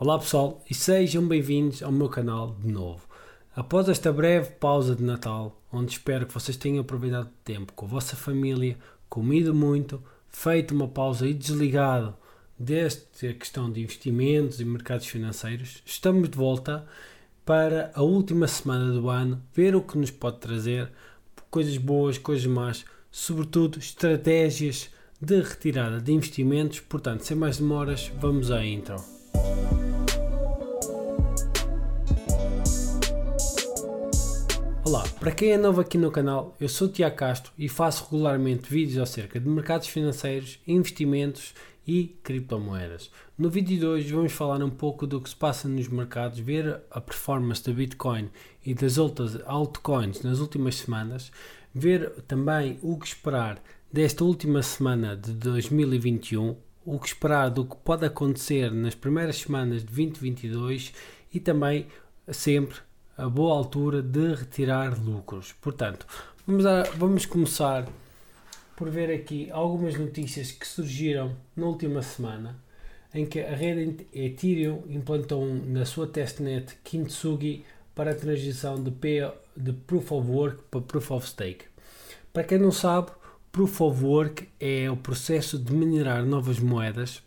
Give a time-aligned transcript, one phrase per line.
[0.00, 3.02] Olá pessoal e sejam bem-vindos ao meu canal de novo.
[3.56, 7.84] Após esta breve pausa de Natal, onde espero que vocês tenham aproveitado o tempo com
[7.84, 12.14] a vossa família, comido muito, feito uma pausa e desligado
[12.56, 16.86] desta questão de investimentos e mercados financeiros, estamos de volta
[17.44, 20.92] para a última semana do ano, ver o que nos pode trazer,
[21.50, 24.90] coisas boas, coisas más, sobretudo estratégias
[25.20, 26.78] de retirada de investimentos.
[26.78, 29.17] Portanto, sem mais demoras, vamos à intro.
[34.88, 38.04] Olá, para quem é novo aqui no canal, eu sou o Tiago Castro e faço
[38.04, 41.52] regularmente vídeos acerca de mercados financeiros, investimentos
[41.86, 43.10] e criptomoedas.
[43.36, 46.80] No vídeo de hoje vamos falar um pouco do que se passa nos mercados, ver
[46.90, 48.30] a performance da Bitcoin
[48.64, 51.30] e das outras altcoins nas últimas semanas,
[51.74, 57.76] ver também o que esperar desta última semana de 2021, o que esperar do que
[57.76, 60.94] pode acontecer nas primeiras semanas de 2022
[61.34, 61.86] e também
[62.32, 62.87] sempre
[63.18, 65.52] a boa altura de retirar lucros.
[65.60, 66.06] Portanto,
[66.46, 67.88] vamos, a, vamos começar
[68.76, 72.56] por ver aqui algumas notícias que surgiram na última semana
[73.12, 79.28] em que a rede Ethereum implantou na sua testnet Kintsugi para a transição de, P,
[79.56, 81.64] de Proof of Work para Proof of Stake.
[82.32, 83.10] Para quem não sabe,
[83.50, 87.20] Proof of Work é o processo de minerar novas moedas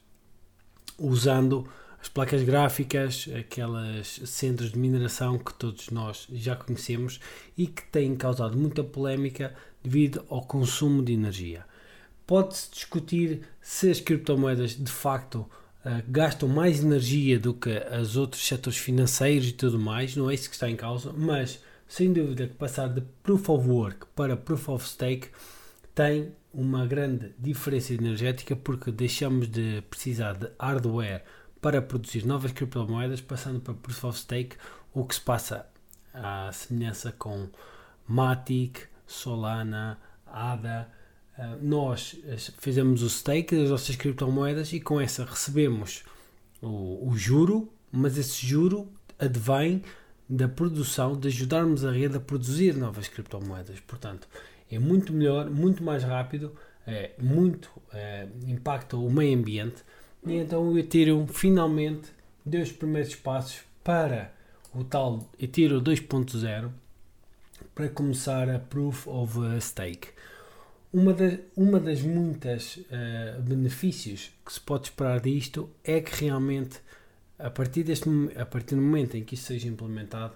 [0.97, 1.67] usando
[2.01, 7.19] as placas gráficas, aquelas centros de mineração que todos nós já conhecemos
[7.55, 11.63] e que têm causado muita polémica devido ao consumo de energia.
[12.25, 15.37] Pode-se discutir se as criptomoedas de facto
[15.85, 17.69] uh, gastam mais energia do que
[18.01, 21.61] os outros setores financeiros e tudo mais, não é isso que está em causa, mas
[21.87, 25.27] sem dúvida que passar de Proof of Work para Proof of Stake
[25.93, 31.23] tem uma grande diferença energética porque deixamos de precisar de hardware
[31.61, 34.57] para produzir novas criptomoedas, passando para Proof of Stake,
[34.93, 35.67] o que se passa
[36.13, 37.47] à semelhança com
[38.07, 40.89] Matic, Solana, ADA.
[41.37, 42.17] Uh, nós
[42.57, 46.03] fizemos o stake das nossas criptomoedas e com essa recebemos
[46.61, 49.81] o, o juro, mas esse juro advém
[50.27, 53.79] da produção, de ajudarmos a rede a produzir novas criptomoedas.
[53.81, 54.27] Portanto,
[54.69, 56.55] é muito melhor, muito mais rápido,
[56.87, 59.83] é, muito é, impacta o meio ambiente
[60.25, 62.09] e então o Ethereum finalmente
[62.45, 64.33] deu os primeiros passos para
[64.73, 66.69] o tal Ethereum 2.0
[67.73, 70.09] para começar a Proof of Stake.
[70.93, 76.79] Uma, das uma das muitas uh, benefícios que se pode esperar disto é que realmente
[77.41, 80.35] a partir, deste, a partir do momento em que isso seja implementado,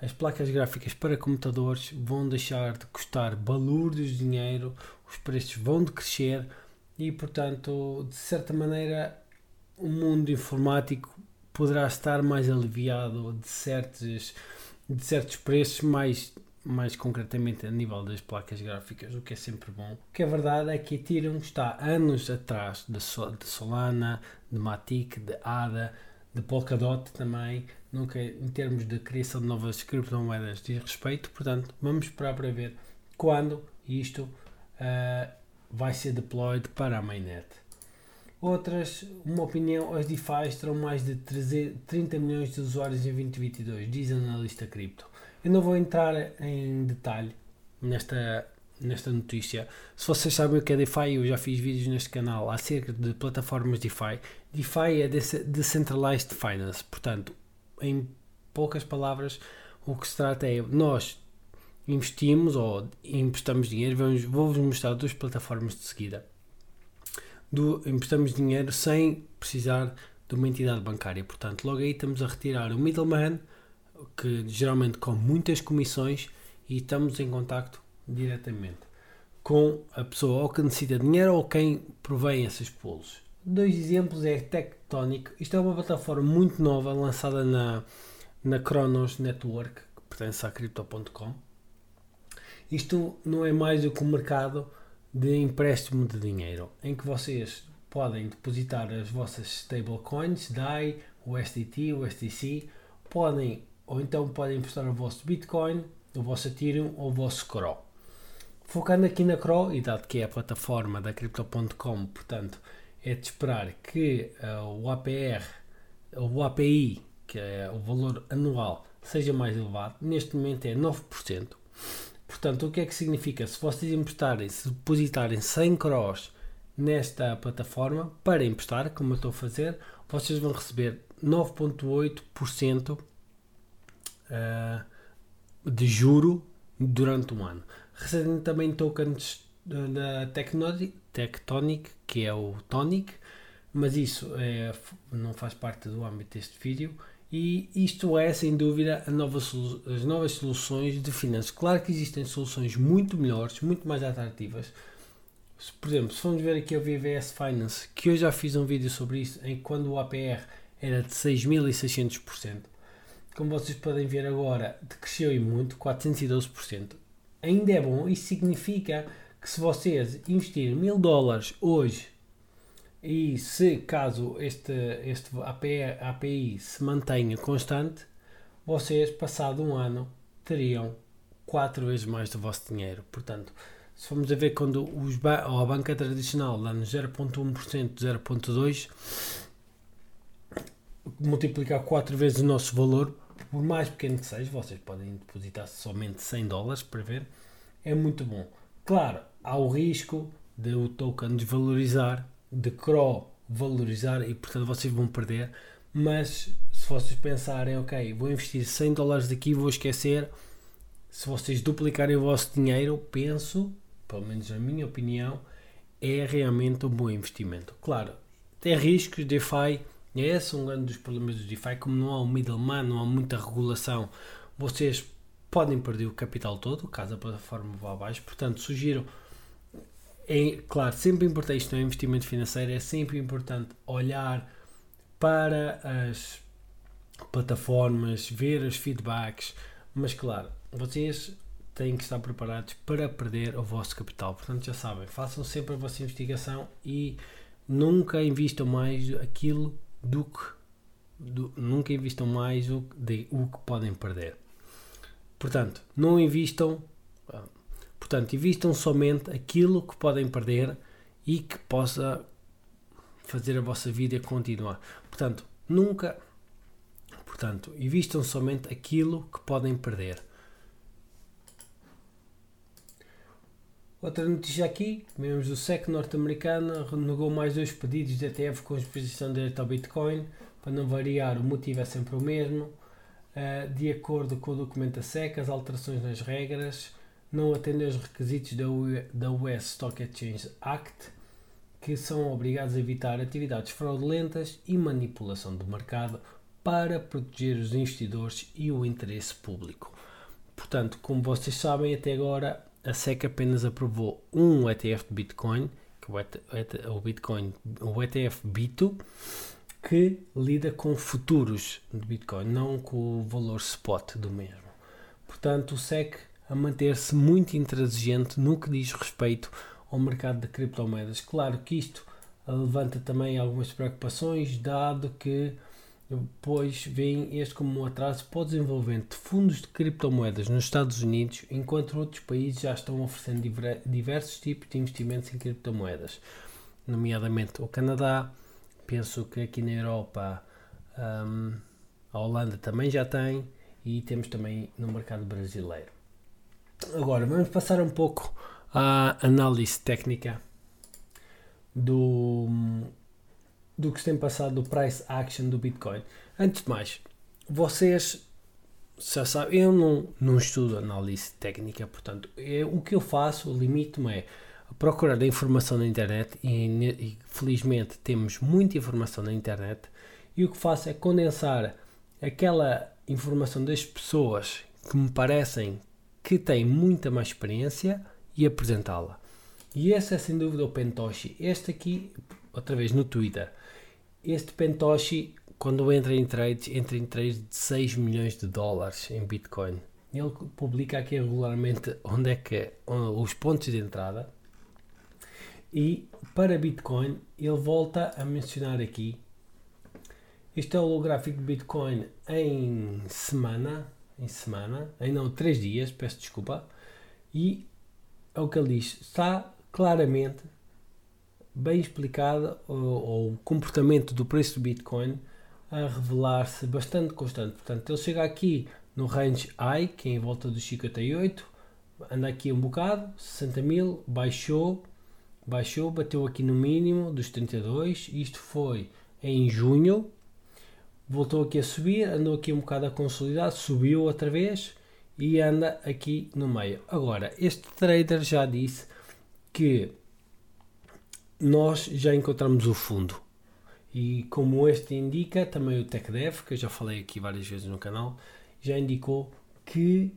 [0.00, 4.74] as placas gráficas para computadores vão deixar de custar balúrdios de dinheiro,
[5.08, 6.46] os preços vão decrescer
[6.98, 9.22] e, portanto, de certa maneira,
[9.76, 11.14] o mundo informático
[11.52, 14.34] poderá estar mais aliviado de certos,
[14.88, 16.32] de certos preços, mais,
[16.64, 19.92] mais concretamente a nível das placas gráficas, o que é sempre bom.
[19.92, 24.20] O que é verdade é que Ethereum está anos atrás de, de Solana,
[24.50, 25.92] de Matic, de ADA,
[26.34, 32.06] de Polkadot também, nunca em termos de criação de novas criptomoedas de respeito, portanto vamos
[32.06, 32.76] esperar para ver
[33.16, 35.32] quando isto uh,
[35.70, 37.46] vai ser deployed para a mainnet.
[38.46, 44.12] Outras, uma opinião, as DeFi terão mais de 30 milhões de usuários em 2022, diz
[44.12, 45.04] analista cripto.
[45.44, 47.34] Eu não vou entrar em detalhe
[47.82, 48.46] nesta,
[48.80, 49.66] nesta notícia.
[49.96, 53.14] Se vocês sabem o que é DeFi, eu já fiz vídeos neste canal acerca de
[53.14, 54.20] plataformas DeFi.
[54.54, 57.34] DeFi é Decentralized Finance, portanto,
[57.82, 58.08] em
[58.54, 59.40] poucas palavras,
[59.84, 61.20] o que se trata é nós
[61.88, 63.96] investimos ou emprestamos dinheiro.
[64.30, 66.24] Vou-vos mostrar duas plataformas de seguida
[67.50, 69.94] do emprestamos dinheiro sem precisar
[70.28, 71.22] de uma entidade bancária.
[71.24, 73.38] Portanto, logo aí estamos a retirar o middleman,
[74.16, 76.28] que geralmente com muitas comissões,
[76.68, 78.86] e estamos em contacto diretamente
[79.46, 83.22] com a pessoa ou que necessita dinheiro ou quem provém esses polos.
[83.44, 85.30] Dois exemplos é Tectonic.
[85.38, 87.84] Isto é uma plataforma muito nova lançada na,
[88.42, 91.32] na Cronos Network, que pertence à Crypto.com.
[92.72, 94.68] Isto não é mais do que um mercado
[95.16, 102.68] de empréstimo de dinheiro, em que vocês podem depositar as vossas stablecoins, DAI, USDT, USDC,
[103.08, 105.84] podem ou então podem emprestar o vosso Bitcoin,
[106.14, 107.78] o vosso Ethereum ou o vosso CRO.
[108.66, 112.60] Focando aqui na CRO, e dado que é a plataforma da Crypto.com, portanto,
[113.02, 115.44] é de esperar que uh, o APR,
[116.14, 119.94] o API, que é o valor anual, seja mais elevado.
[120.00, 121.56] Neste momento é 9%.
[122.46, 123.44] Portanto, o que é que significa?
[123.44, 126.32] Se vocês emprestarem, se depositarem 100 CROs
[126.78, 129.76] nesta plataforma para emprestar, como eu estou a fazer,
[130.08, 133.00] vocês vão receber 9,8% uh,
[135.68, 136.46] de juro
[136.78, 137.64] durante um ano.
[137.94, 143.12] Recebem também tokens da Tectonic, Tectonic, que é o Tonic,
[143.72, 144.72] mas isso é,
[145.10, 146.94] não faz parte do âmbito deste vídeo.
[147.38, 151.50] E isto é, sem dúvida, nova, as novas soluções de finanças.
[151.50, 154.72] Claro que existem soluções muito melhores, muito mais atrativas.
[155.78, 158.88] Por exemplo, se formos ver aqui o VVS Finance, que eu já fiz um vídeo
[158.88, 160.46] sobre isso, em quando o APR
[160.80, 162.60] era de 6.600%.
[163.36, 166.92] Como vocês podem ver agora, cresceu e muito, 412%.
[167.42, 169.04] Ainda é bom, isso significa
[169.42, 172.08] que se vocês investirem mil dólares hoje
[173.02, 174.72] e se caso este,
[175.04, 178.06] este API, API se mantenha constante,
[178.64, 180.08] vocês passado um ano
[180.44, 180.96] teriam
[181.44, 183.04] quatro vezes mais do vosso dinheiro.
[183.12, 183.52] Portanto,
[183.94, 188.90] se formos a ver quando os ba a banca tradicional dá-nos 0.1%, 0.2%,
[191.20, 193.14] multiplicar quatro vezes o nosso valor,
[193.50, 197.26] por mais pequeno que seja, vocês podem depositar somente 100 dólares para ver,
[197.84, 198.46] é muito bom.
[198.84, 205.06] Claro, há o risco de o token desvalorizar, de CRO valorizar e portanto vocês vão
[205.06, 205.50] perder.
[205.92, 210.28] Mas se vocês pensarem, ok, vou investir 100 dólares daqui, vou esquecer.
[211.10, 213.72] Se vocês duplicarem o vosso dinheiro, penso,
[214.06, 215.40] pelo menos na minha opinião,
[216.00, 217.74] é realmente um bom investimento.
[217.80, 218.12] Claro,
[218.60, 219.80] tem riscos, DeFi,
[220.14, 223.04] esse é um grande dos problemas do DeFi, como não há um middleman, não há
[223.04, 224.10] muita regulação,
[224.58, 225.04] vocês
[225.50, 229.06] podem perder o capital todo, caso a plataforma vá abaixo, portanto sugiro
[230.28, 234.50] é claro, sempre importante, isto é um investimento financeiro, é sempre importante olhar
[235.18, 235.80] para
[236.10, 236.40] as
[237.32, 239.54] plataformas, ver os feedbacks,
[239.94, 241.32] mas claro, vocês
[241.74, 244.34] têm que estar preparados para perder o vosso capital.
[244.34, 247.16] Portanto, já sabem, façam sempre a vossa investigação e
[247.68, 250.56] nunca invistam mais aquilo do que
[251.18, 254.36] do, nunca invistam mais o, de, o que podem perder.
[255.38, 256.82] Portanto, não invistam
[258.06, 260.76] Portanto, invistam somente aquilo que podem perder
[261.26, 262.24] e que possa
[263.24, 264.80] fazer a vossa vida continuar.
[265.10, 266.16] Portanto, nunca.
[267.24, 270.22] Portanto, invistam somente aquilo que podem perder.
[274.00, 279.32] Outra notícia aqui, membros do SEC norte-americano renegou mais dois pedidos de ETF com exposição
[279.32, 280.24] direta ao Bitcoin.
[280.62, 282.72] Para não variar, o motivo é sempre o mesmo.
[283.34, 286.94] Uh, de acordo com o documento da SEC, as alterações nas regras
[287.36, 288.64] não atendem aos requisitos da,
[289.12, 291.10] da US Stock Exchange Act,
[291.80, 296.20] que são obrigados a evitar atividades fraudulentas e manipulação do mercado
[296.64, 299.92] para proteger os investidores e o interesse público.
[300.56, 306.10] Portanto, como vocês sabem, até agora a SEC apenas aprovou um ETF de Bitcoin, que
[306.56, 308.96] é o Bitcoin, o ETF Bito,
[309.86, 314.66] que lida com futuros de Bitcoin, não com o valor spot do mesmo.
[315.26, 316.16] Portanto, o SEC
[316.48, 319.50] a manter-se muito intransigente no que diz respeito
[319.90, 321.20] ao mercado de criptomoedas.
[321.20, 322.06] Claro que isto
[322.46, 325.56] levanta também algumas preocupações, dado que
[326.08, 331.02] depois vem este como um atraso para o desenvolvimento de fundos de criptomoedas nos Estados
[331.02, 333.42] Unidos, enquanto outros países já estão oferecendo
[333.84, 336.20] diversos tipos de investimentos em criptomoedas,
[336.86, 338.30] nomeadamente o Canadá,
[338.86, 340.44] penso que aqui na Europa
[340.96, 341.54] um,
[342.12, 343.44] a Holanda também já tem
[343.84, 345.95] e temos também no mercado brasileiro.
[346.94, 348.32] Agora, vamos passar um pouco
[348.72, 350.40] à análise técnica
[351.74, 352.48] do,
[353.76, 356.02] do que se tem passado do price action do Bitcoin.
[356.38, 357.00] Antes de mais,
[357.48, 358.26] vocês
[358.98, 363.58] já sabem, eu não, não estudo análise técnica, portanto, eu, o que eu faço, o
[363.58, 364.26] limite é
[364.78, 369.88] procurar informação na internet e, e felizmente temos muita informação na internet
[370.36, 371.74] e o que faço é condensar
[372.20, 375.80] aquela informação das pessoas que me parecem
[376.26, 378.04] que tem muita mais experiência
[378.36, 379.16] e apresentá-la.
[379.72, 381.36] E esse é sem dúvida o Pentoshi.
[381.38, 382.12] Este aqui,
[382.52, 383.52] outra vez no Twitter,
[384.24, 389.24] este Pentoshi, quando entra em trades, entra em trades de 6 milhões de dólares em
[389.24, 389.80] Bitcoin.
[390.12, 394.28] Ele publica aqui regularmente onde é que os pontos de entrada.
[395.72, 399.16] E para Bitcoin, ele volta a mencionar aqui.
[400.56, 406.18] Este é o gráfico de Bitcoin em semana, em semana, em não, três dias, peço
[406.18, 406.66] desculpa,
[407.34, 407.66] e
[408.34, 410.42] é o que ele diz, está claramente
[411.54, 415.18] bem explicado o, comportamento do preço do Bitcoin
[415.70, 417.54] a revelar-se bastante constante.
[417.54, 421.46] Portanto, ele chega aqui no range high, que é em volta dos 58,
[422.10, 424.82] anda aqui um bocado, 60 mil, baixou,
[425.46, 428.90] baixou, bateu aqui no mínimo dos 32, isto foi
[429.22, 430.10] em junho,
[431.08, 434.74] voltou aqui a subir, andou aqui um bocado a consolidar, subiu outra vez
[435.18, 436.80] e anda aqui no meio.
[436.88, 438.86] Agora, este trader já disse
[439.52, 439.90] que
[441.40, 443.16] nós já encontramos o fundo.
[443.94, 447.78] E como este indica, também o TechDev, que eu já falei aqui várias vezes no
[447.78, 448.18] canal,
[448.60, 449.30] já indicou
[449.64, 450.12] que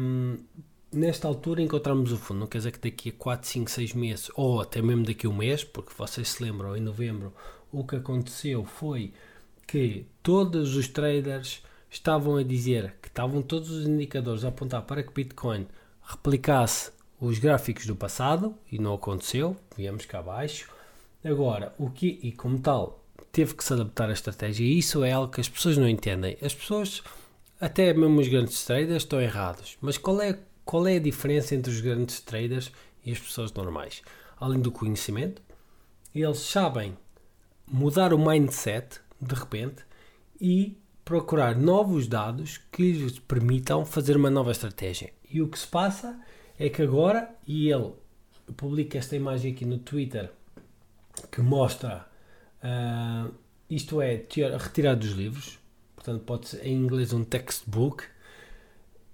[0.00, 0.36] um,
[0.92, 2.40] nesta altura encontramos o fundo.
[2.40, 5.30] Não quer dizer que daqui a 4, 5, 6 meses, ou até mesmo daqui a
[5.30, 7.32] um mês, porque vocês se lembram, em novembro,
[7.70, 9.12] o que aconteceu foi
[9.66, 15.02] que todos os traders estavam a dizer que estavam todos os indicadores a apontar para
[15.02, 15.66] que Bitcoin
[16.02, 20.70] replicasse os gráficos do passado e não aconteceu, viemos cá abaixo.
[21.24, 25.12] Agora, o que e como tal, teve que se adaptar à estratégia e isso é
[25.12, 26.36] algo que as pessoas não entendem.
[26.40, 27.02] As pessoas,
[27.60, 29.76] até mesmo os grandes traders, estão errados.
[29.80, 32.70] Mas qual é, qual é a diferença entre os grandes traders
[33.04, 34.02] e as pessoas normais?
[34.38, 35.42] Além do conhecimento,
[36.14, 36.96] eles sabem
[37.66, 39.84] mudar o mindset de repente
[40.40, 45.12] e procurar novos dados que lhes permitam fazer uma nova estratégia.
[45.30, 46.20] E o que se passa
[46.58, 47.92] é que agora, e ele
[48.56, 50.30] publica esta imagem aqui no Twitter
[51.30, 52.06] que mostra
[52.62, 53.32] uh,
[53.68, 54.24] isto é
[54.58, 55.58] retirado dos livros,
[55.94, 58.04] portanto pode ser em inglês um textbook,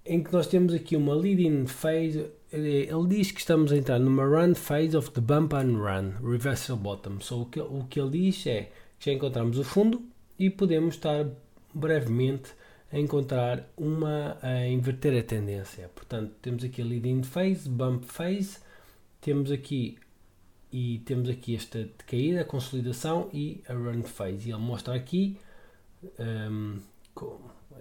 [0.04, 2.26] em que nós temos aqui uma leading phase.
[2.50, 6.76] Ele diz que estamos a entrar numa run phase of the bump and run, reversal
[6.76, 7.20] bottom.
[7.20, 8.70] So, o, que, o que ele diz é
[9.02, 10.00] já encontramos o fundo
[10.38, 11.26] e podemos estar
[11.74, 12.52] brevemente
[12.92, 15.90] a encontrar uma a inverter a tendência.
[15.94, 18.58] Portanto, temos aqui a leading phase, bump phase,
[19.20, 19.98] temos aqui
[20.70, 24.48] e temos aqui esta caída, consolidação e a run phase.
[24.48, 25.36] E ele mostra aqui
[26.50, 26.78] um,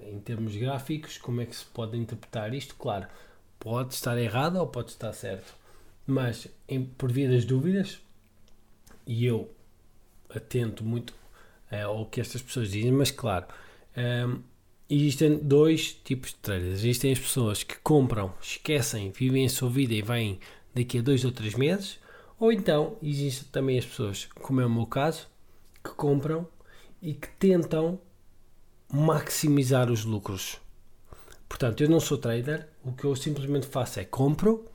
[0.02, 2.76] em termos gráficos como é que se pode interpretar isto.
[2.76, 3.08] Claro,
[3.60, 5.54] pode estar errado ou pode estar certo,
[6.08, 8.02] mas em, por via das dúvidas,
[9.06, 9.54] e eu
[10.36, 11.12] atento muito
[11.72, 13.46] uh, ao que estas pessoas dizem, mas claro.
[13.98, 14.42] Um,
[14.90, 16.80] existem dois tipos de traders.
[16.80, 20.40] Existem as pessoas que compram, esquecem, vivem a sua vida e vêm
[20.76, 22.00] daqui a dois ou três meses.
[22.40, 25.28] Ou então existem também as pessoas, como é o meu caso,
[25.84, 26.48] que compram
[27.02, 28.00] e que tentam
[28.92, 30.58] maximizar os lucros.
[31.48, 34.66] Portanto, eu não sou trader, o que eu simplesmente faço é compro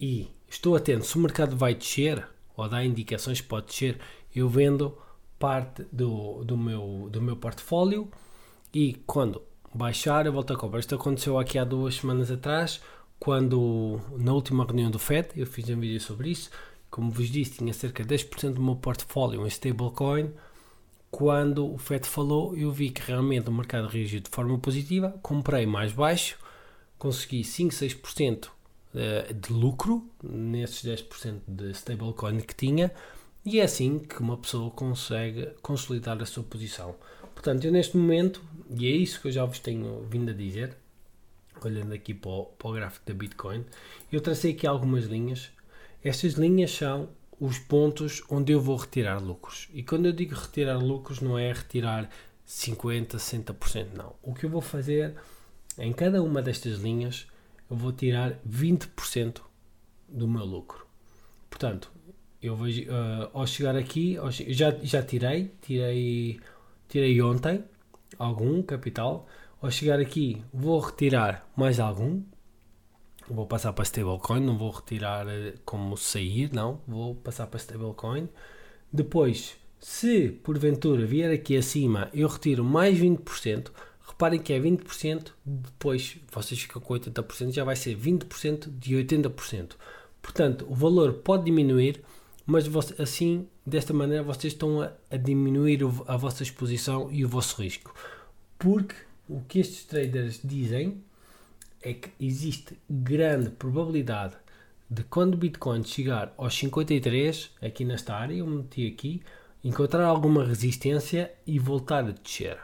[0.00, 1.04] e estou atento.
[1.04, 3.98] Se o mercado vai descer ou dá indicações que pode descer,
[4.34, 4.96] eu vendo
[5.38, 8.10] parte do, do, meu, do meu portfólio
[8.72, 9.42] e quando
[9.74, 10.80] baixar eu volto a comprar.
[10.80, 12.80] Isto aconteceu aqui há duas semanas atrás,
[13.18, 16.50] quando na última reunião do FED, eu fiz um vídeo sobre isso,
[16.90, 20.32] como vos disse, tinha cerca de 10% do meu portfólio em stablecoin.
[21.10, 25.66] Quando o FED falou, eu vi que realmente o mercado reagiu de forma positiva, comprei
[25.66, 26.36] mais baixo,
[26.98, 28.48] consegui 5, 6%
[28.94, 32.92] eh, de lucro nesses 10% de stablecoin que tinha,
[33.44, 36.94] e é assim que uma pessoa consegue consolidar a sua posição.
[37.34, 40.76] Portanto, eu neste momento, e é isso que eu já vos tenho vindo a dizer,
[41.64, 43.64] olhando aqui para o, para o gráfico da Bitcoin,
[44.12, 45.50] eu tracei aqui algumas linhas.
[46.04, 49.68] Estas linhas são os pontos onde eu vou retirar lucros.
[49.72, 52.10] E quando eu digo retirar lucros, não é retirar
[52.46, 54.14] 50%, 60%, não.
[54.22, 55.14] O que eu vou fazer,
[55.78, 57.26] em cada uma destas linhas,
[57.70, 59.40] eu vou tirar 20%
[60.08, 60.86] do meu lucro.
[61.48, 61.90] Portanto,
[62.42, 66.40] eu vejo, uh, ao chegar aqui, ao, já, já tirei, tirei
[66.90, 67.64] tirei ontem
[68.18, 69.26] algum capital.
[69.62, 72.22] Ao chegar aqui, vou retirar mais algum.
[73.28, 76.80] Vou passar para stablecoin, não vou retirar eh, como sair, não.
[76.86, 78.28] Vou passar para stablecoin.
[78.92, 83.70] Depois, se porventura vier aqui acima, eu retiro mais 20%.
[84.08, 89.72] Reparem que é 20%, depois vocês ficam com 80%, já vai ser 20% de 80%.
[90.20, 92.02] Portanto, o valor pode diminuir,
[92.50, 92.66] mas
[92.98, 97.62] assim, desta maneira, vocês estão a, a diminuir o, a vossa exposição e o vosso
[97.62, 97.94] risco.
[98.58, 98.96] Porque
[99.28, 101.00] o que estes traders dizem
[101.80, 104.34] é que existe grande probabilidade
[104.90, 109.22] de quando o Bitcoin chegar aos 53, aqui nesta área, eu meti aqui,
[109.62, 112.58] encontrar alguma resistência e voltar a descer.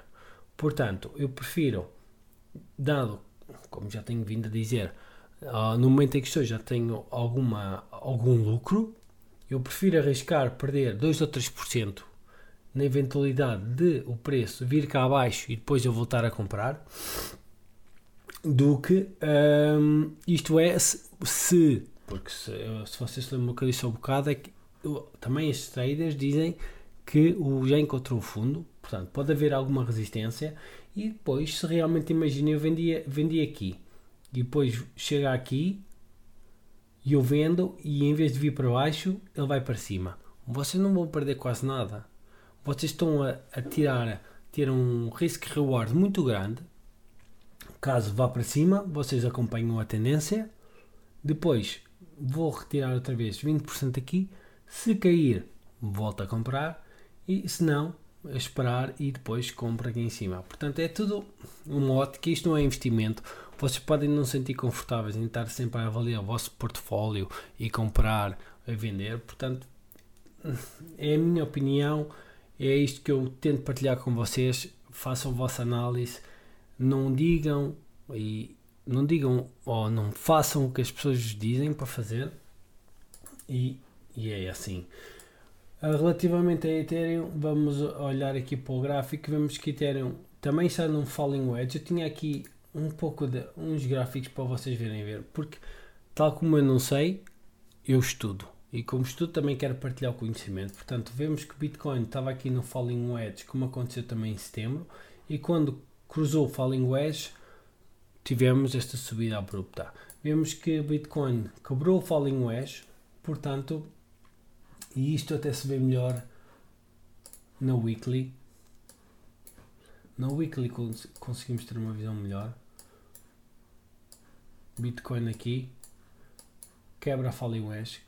[0.56, 1.86] Portanto, eu prefiro,
[2.76, 3.20] dado,
[3.70, 4.92] como já tenho vindo a dizer,
[5.42, 8.96] uh, no momento em que estou já tenho alguma, algum lucro,
[9.50, 12.02] eu prefiro arriscar perder 2 ou 3%
[12.74, 16.84] na eventualidade de o preço vir cá abaixo e depois eu voltar a comprar
[18.44, 19.08] do que
[19.80, 22.52] um, isto é se, porque se,
[22.86, 24.52] se vocês se lembram que eu disse há um bocado é que
[25.20, 26.56] também estes traders dizem
[27.04, 30.54] que o, já encontrou o fundo portanto pode haver alguma resistência
[30.94, 33.76] e depois se realmente imaginem eu vendi, vendi aqui
[34.32, 35.80] e depois chega aqui
[37.06, 40.18] e eu vendo e em vez de vir para baixo, ele vai para cima.
[40.44, 42.04] Vocês não vão perder quase nada.
[42.64, 44.20] Vocês estão a, a tirar,
[44.50, 46.62] ter um risk-reward muito grande.
[47.80, 50.50] Caso vá para cima, vocês acompanham a tendência.
[51.22, 51.78] Depois
[52.18, 54.28] vou retirar outra vez 20% aqui.
[54.66, 55.46] Se cair,
[55.80, 56.84] volto a comprar.
[57.28, 57.94] E se não,
[58.34, 60.42] esperar e depois compra aqui em cima.
[60.42, 61.24] Portanto, é tudo
[61.68, 63.22] um mote que isto não é investimento.
[63.58, 68.38] Vocês podem não sentir confortáveis em estar sempre a avaliar o vosso portfólio e comprar
[68.66, 69.18] a vender.
[69.20, 69.66] Portanto,
[70.98, 72.08] é a minha opinião,
[72.60, 74.68] é isto que eu tento partilhar com vocês.
[74.90, 76.20] Façam a vossa análise,
[76.78, 77.74] não digam
[78.10, 82.30] e não digam ou não façam o que as pessoas dizem para fazer
[83.48, 83.78] e,
[84.16, 84.86] e é assim.
[85.80, 90.88] Ah, relativamente a Ethereum, vamos olhar aqui para o gráfico, vemos que Ethereum também está
[90.88, 91.78] num falling wedge.
[91.78, 92.44] Eu tinha aqui
[92.76, 95.58] um pouco de uns gráficos para vocês verem ver, porque
[96.14, 97.24] tal como eu não sei,
[97.88, 98.46] eu estudo.
[98.70, 100.74] E como estudo também quero partilhar o conhecimento.
[100.74, 104.86] Portanto, vemos que Bitcoin estava aqui no falling wedge, como aconteceu também em setembro,
[105.28, 107.32] e quando cruzou o falling wedge,
[108.22, 109.92] tivemos esta subida abrupta.
[110.22, 112.84] Vemos que Bitcoin quebrou o falling wedge,
[113.22, 113.86] portanto,
[114.94, 116.22] e isto até se vê melhor
[117.58, 118.34] na weekly.
[120.18, 120.70] Na weekly
[121.18, 122.52] conseguimos ter uma visão melhor.
[124.78, 125.68] Bitcoin aqui
[127.00, 128.00] quebra a falling wedge,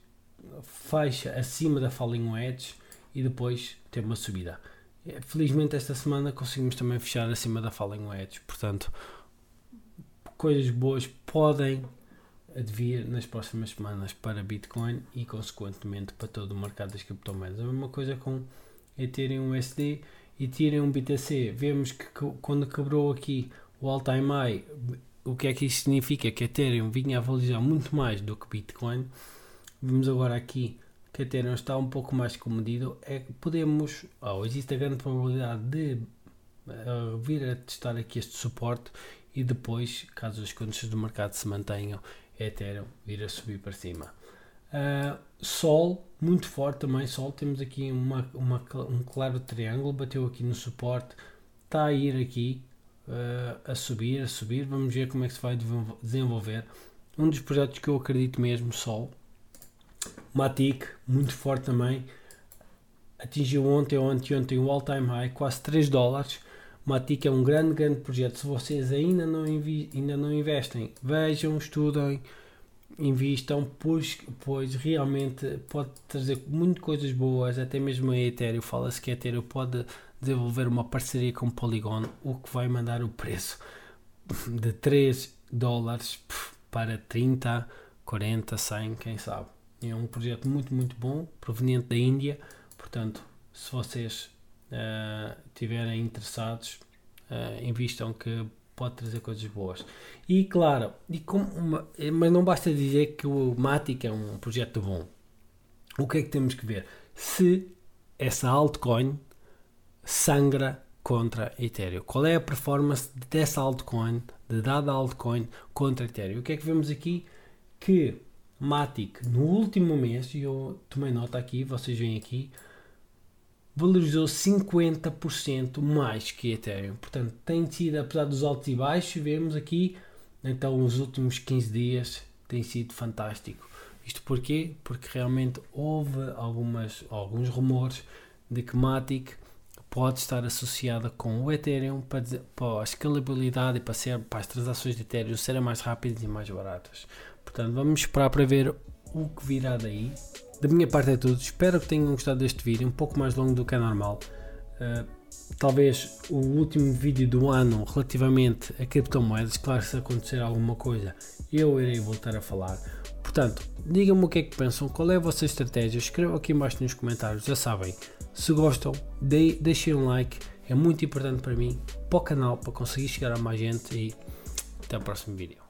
[0.62, 2.74] fecha acima da falling wedge
[3.14, 4.60] e depois tem uma subida.
[5.22, 8.92] Felizmente esta semana conseguimos também fechar acima da falling wedge, portanto
[10.36, 11.84] coisas boas podem
[12.56, 17.60] advir nas próximas semanas para Bitcoin e consequentemente para todo o mercado das criptomoedas.
[17.60, 18.42] A mesma coisa com
[18.96, 20.00] Ethereum USD
[20.38, 21.52] e Ethereum BTC.
[21.52, 22.04] Vemos que
[22.40, 24.64] quando quebrou aqui o all-time high,
[25.28, 26.30] o que é que isso significa?
[26.30, 29.06] Que Ethereum vinha a valorizar muito mais do que Bitcoin.
[29.82, 30.78] Vemos agora aqui
[31.12, 32.96] que Ethereum está um pouco mais comedido.
[33.02, 35.98] É que podemos, oh, existe a grande probabilidade de
[36.66, 38.90] uh, vir a testar aqui este suporte
[39.34, 42.00] e depois, caso as condições do mercado se mantenham,
[42.40, 44.06] Ethereum vir a subir para cima.
[44.72, 47.06] Uh, Sol, muito forte também.
[47.06, 51.14] Sol, temos aqui uma, uma, um claro triângulo, bateu aqui no suporte,
[51.66, 52.62] está a ir aqui
[53.08, 54.64] uh, a subir, a subir.
[54.64, 55.58] Vamos ver como é que se vai
[56.02, 56.64] desenvolver.
[57.16, 59.10] Um dos projetos que eu acredito mesmo, Sol.
[60.32, 62.04] Matic, muito forte também.
[63.18, 66.38] Atingiu ontem ou anteontem o all-time high, quase 3 dólares.
[66.84, 68.38] Matic é um grande, grande projeto.
[68.38, 72.22] Se vocês ainda não, ainda não investem, vejam, estudem,
[72.98, 77.58] invistam, pois, pois realmente pode trazer muito coisas boas.
[77.58, 79.84] Até mesmo a Ethereum fala-se que a Ethereum pode
[80.20, 83.58] desenvolver uma parceria com Polygon, o que vai mandar o preço
[84.48, 86.18] de 3 dólares
[86.70, 87.68] para 30,
[88.04, 89.46] 40, 100, quem sabe.
[89.82, 92.38] É um projeto muito, muito bom, proveniente da Índia.
[92.76, 94.30] Portanto, se vocês
[94.72, 96.80] uh, interessados,
[97.30, 99.84] uh, invistam que pode trazer coisas boas.
[100.28, 105.06] E claro, e uma, mas não basta dizer que o Matic é um projeto bom.
[105.98, 106.86] O que é que temos que ver?
[107.14, 107.68] Se
[108.16, 109.18] essa altcoin
[110.08, 112.02] sangra contra Ethereum.
[112.02, 116.38] Qual é a performance dessa altcoin, de dada altcoin contra Ethereum?
[116.38, 117.26] O que é que vemos aqui?
[117.78, 118.16] Que
[118.58, 122.50] Matic no último mês, e eu tomei nota aqui, vocês veem aqui,
[123.76, 126.96] valorizou 50% mais que Ethereum.
[126.96, 129.94] Portanto, tem sido, apesar dos altos e baixos, vemos aqui,
[130.42, 133.68] então, os últimos 15 dias tem sido fantástico.
[134.06, 134.72] Isto porquê?
[134.82, 138.02] Porque realmente houve algumas, alguns rumores
[138.50, 139.36] de que Matic
[139.98, 142.22] pode estar associada com o Ethereum para,
[142.54, 146.28] para a escalabilidade e para, ser, para as transações de Ethereum serem mais rápidas e
[146.28, 147.08] mais baratas.
[147.44, 148.72] Portanto, vamos esperar para ver
[149.12, 150.12] o que virá daí.
[150.62, 151.34] Da minha parte é tudo.
[151.40, 154.20] Espero que tenham gostado deste vídeo, um pouco mais longo do que é normal.
[154.80, 155.04] Uh,
[155.58, 159.56] talvez o último vídeo do ano relativamente a criptomoedas.
[159.56, 161.12] Claro, se acontecer alguma coisa,
[161.52, 162.78] eu irei voltar a falar.
[163.28, 165.98] Portanto, digam-me o que é que pensam, qual é a vossa estratégia.
[165.98, 167.44] Escrevam aqui embaixo nos comentários.
[167.44, 167.94] Já sabem,
[168.32, 170.38] se gostam, de deixem um like.
[170.66, 173.94] É muito importante para mim, para o canal, para conseguir chegar a mais gente.
[173.94, 174.14] E
[174.82, 175.67] até o próximo vídeo.